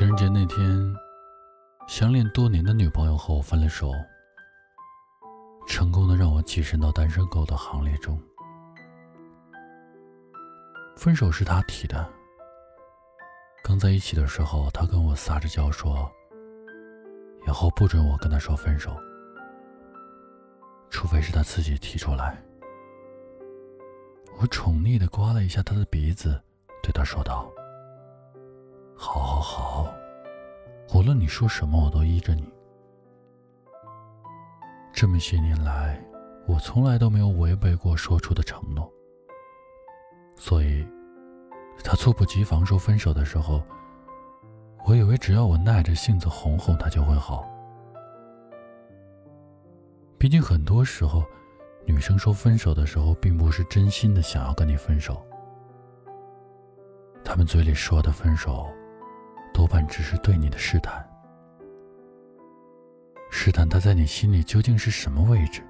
[0.00, 0.96] 情人节那天，
[1.86, 3.92] 相恋多年的女朋友和我分了手，
[5.66, 8.18] 成功的让我跻身到单身狗的行列中。
[10.96, 12.10] 分手是他提的，
[13.62, 16.10] 刚在一起的时候，他跟我撒着娇说，
[17.46, 18.96] 以后不准我跟他说分手，
[20.88, 22.42] 除非是他自己提出来。
[24.38, 26.42] 我宠溺的刮了一下他的鼻子，
[26.82, 27.52] 对他说道。
[29.02, 29.94] 好，好，好，
[30.94, 32.52] 无论你说什么，我都依着你。
[34.92, 35.98] 这么些年来，
[36.46, 38.92] 我从来都没有违背过说出的承诺。
[40.36, 40.86] 所以，
[41.82, 43.62] 他猝不及防说分手的时候，
[44.84, 47.48] 我以为只要我耐着性子哄哄他就会好。
[50.18, 51.24] 毕竟很多时候，
[51.86, 55.26] 女生说分手的时候，并不是真心的想要跟你分手，
[57.24, 58.70] 他们嘴里说的分手。
[59.60, 61.06] 多半只是对你的试探，
[63.30, 65.62] 试探他在你心里究竟是什么位置。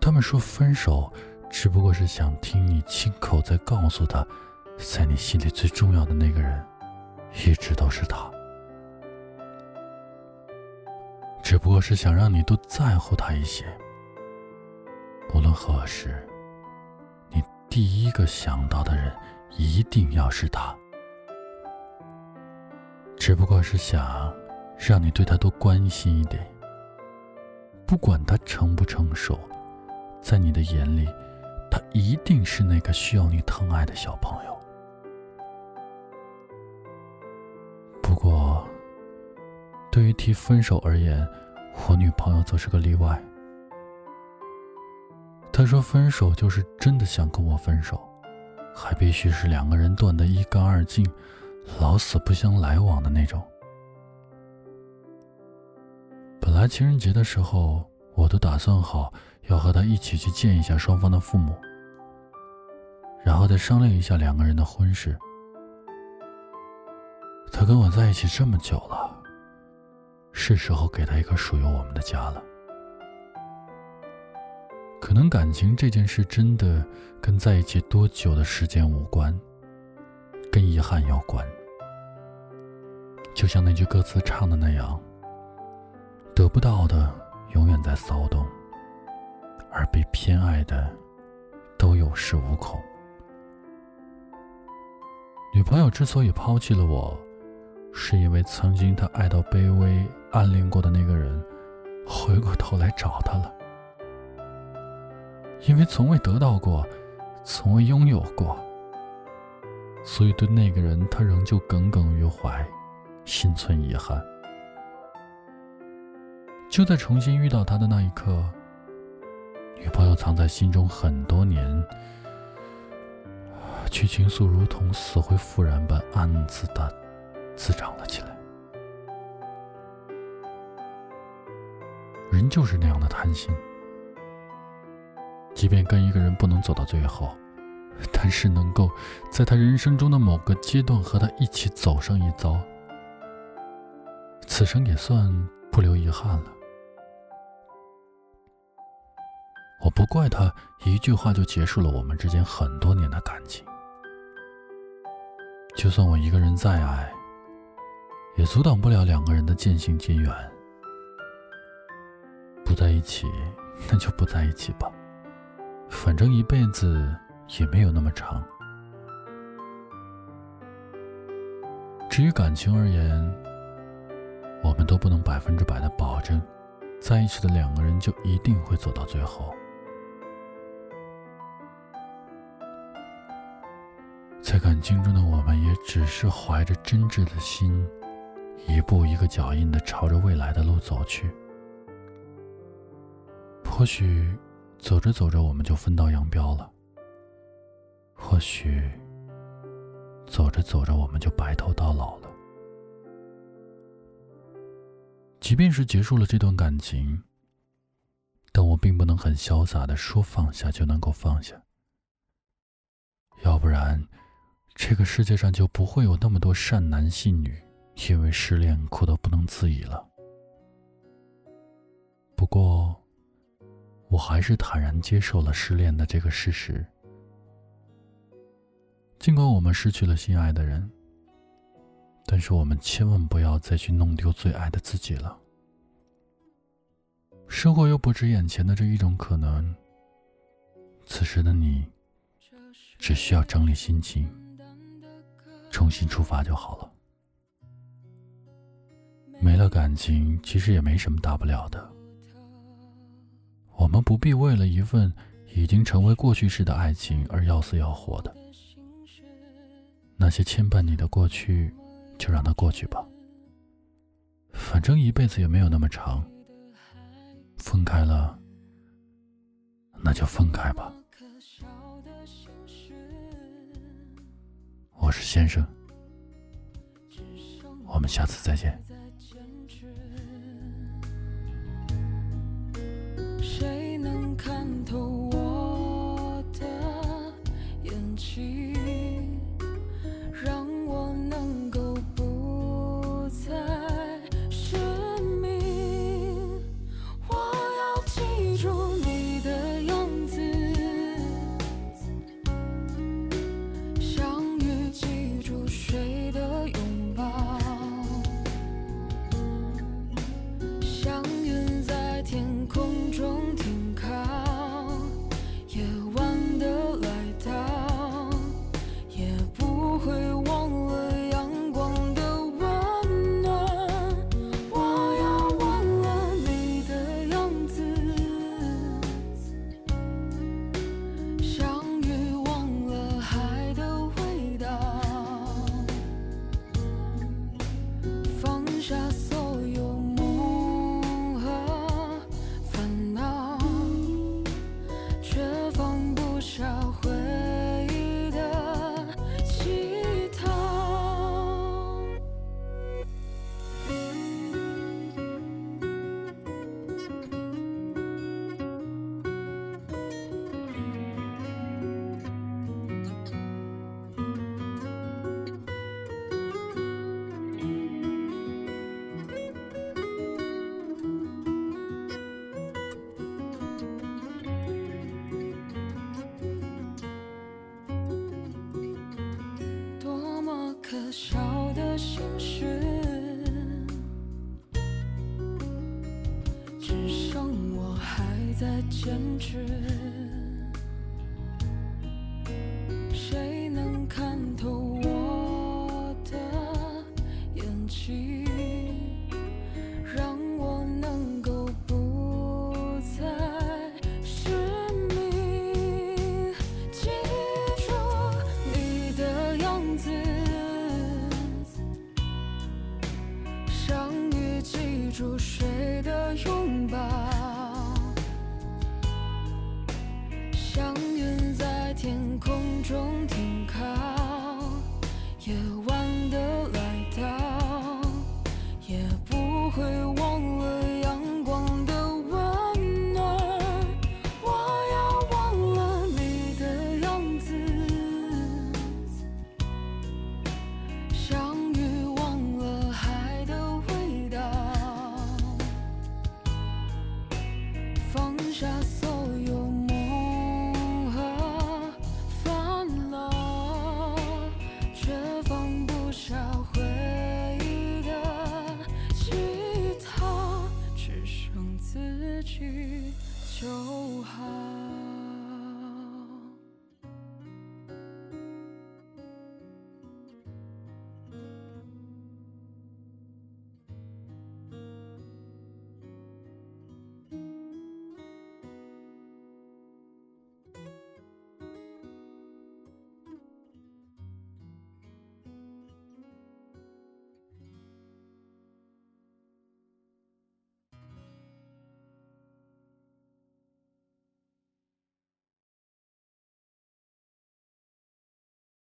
[0.00, 1.12] 他们说分手，
[1.50, 4.26] 只不过是想听你亲口再告诉他，
[4.78, 6.66] 在你心里最重要的那个人，
[7.34, 8.30] 一直都是他。
[11.42, 13.66] 只不过是想让你多在乎他一些。
[15.34, 16.26] 无论何时，
[17.28, 19.14] 你第一个想到的人，
[19.58, 20.74] 一定要是他。
[23.26, 24.30] 只不过是想
[24.76, 26.46] 让你对他多关心一点。
[27.86, 29.40] 不管他成不成熟，
[30.20, 31.08] 在你的眼里，
[31.70, 34.54] 他一定是那个需要你疼爱的小朋友。
[38.02, 38.68] 不过，
[39.90, 41.26] 对于提分手而言，
[41.88, 43.18] 我女朋友则是个例外。
[45.50, 48.06] 她说分手就是真的想跟我分手，
[48.76, 51.10] 还必须是两个人断得一干二净。
[51.80, 53.42] 老死不相来往的那种。
[56.40, 59.12] 本来情人节的时候，我都打算好
[59.48, 61.54] 要和他一起去见一下双方的父母，
[63.24, 65.16] 然后再商量一下两个人的婚事。
[67.50, 69.22] 他跟我在一起这么久了，
[70.32, 72.42] 是时候给他一个属于我们的家了。
[75.00, 76.84] 可能感情这件事真的
[77.20, 79.38] 跟在一起多久的时间无关。
[80.54, 81.44] 跟遗憾有关，
[83.34, 85.00] 就像那句歌词唱的那样
[86.32, 87.12] ：“得不到的
[87.56, 88.46] 永远在骚动，
[89.72, 90.88] 而被偏爱的
[91.76, 92.80] 都有恃无恐。”
[95.52, 97.18] 女朋友之所以抛弃了我，
[97.92, 101.44] 是因为曾经她爱到卑微、暗恋过的那个人，
[102.06, 103.52] 回过头来找她了。
[105.66, 106.86] 因为从未得到过，
[107.42, 108.56] 从未拥有过。
[110.04, 112.64] 所以，对那个人，他仍旧耿耿于怀，
[113.24, 114.22] 心存遗憾。
[116.70, 118.44] 就在重新遇到他的那一刻，
[119.78, 121.82] 女朋友藏在心中很多年，
[123.90, 126.94] 其情愫如同死灰复燃般暗自的
[127.56, 128.36] 滋长了起来。
[132.30, 133.54] 人就是那样的贪心，
[135.54, 137.34] 即便跟一个人不能走到最后。
[138.12, 138.90] 但是能够
[139.30, 142.58] 在他人生中的某个阶段和他一起走上一遭，
[144.46, 145.30] 此生也算
[145.70, 146.52] 不留遗憾了。
[149.84, 150.52] 我不怪他
[150.84, 153.64] 一句话就结束了我们之间很多年的感情。
[155.76, 157.12] 就算我一个人再爱，
[158.36, 160.32] 也阻挡不了两个人的渐行渐远。
[162.64, 163.26] 不在一起，
[163.90, 164.90] 那就不在一起吧，
[165.90, 167.14] 反正一辈子。
[167.58, 168.42] 也没有那么长。
[172.10, 173.10] 至于感情而言，
[174.62, 176.40] 我们都不能百分之百的保证，
[177.00, 179.52] 在一起的两个人就一定会走到最后。
[184.40, 187.84] 在感情中的我们，也只是怀着真挚的心，
[188.68, 191.28] 一步一个脚印的朝着未来的路走去。
[193.64, 194.32] 或许，
[194.78, 196.70] 走着走着，我们就分道扬镳了。
[198.24, 198.82] 或许，
[200.26, 202.30] 走着走着，我们就白头到老了。
[205.40, 207.22] 即便是结束了这段感情，
[208.50, 211.54] 但我并不能很潇洒的说放下就能够放下。
[213.44, 214.02] 要不然，
[214.74, 217.62] 这个世界上就不会有那么多善男信女
[218.08, 220.02] 因为失恋哭得不能自已了。
[222.34, 222.98] 不过，
[224.08, 226.84] 我还是坦然接受了失恋的这个事实。
[229.24, 230.86] 尽管我们失去了心爱的人，
[232.26, 235.34] 但是我们千万不要再去弄丢最爱的自己了。
[237.48, 239.74] 生活又不止眼前的这一种可能。
[241.06, 241.86] 此时的你，
[242.98, 244.28] 只需要整理心情，
[245.70, 246.92] 重新出发就好了。
[249.40, 251.90] 没了感情，其实也没什么大不了的。
[253.78, 255.10] 我们不必为了一份
[255.54, 258.43] 已经成为过去式的爱情而要死要活的。
[260.16, 261.72] 那些牵绊你的过去，
[262.18, 263.04] 就让它过去吧。
[264.52, 266.24] 反正一辈子也没有那么长，
[267.58, 268.38] 分开了。
[270.02, 270.92] 那就分开吧。
[274.98, 275.66] 我是先生，
[277.86, 278.83] 我们下次再见。
[338.86, 339.33] 在
[389.04, 389.66] 坚持，
[393.12, 396.38] 谁能看透我的
[397.52, 398.46] 眼睛，
[400.16, 403.26] 让我能够不再
[404.22, 404.48] 失
[405.10, 406.54] 明？
[406.90, 407.10] 记
[407.86, 407.92] 住
[408.72, 410.10] 你的样子，
[413.68, 417.23] 相遇，记住谁的拥抱。
[422.04, 423.80] 天空中停靠。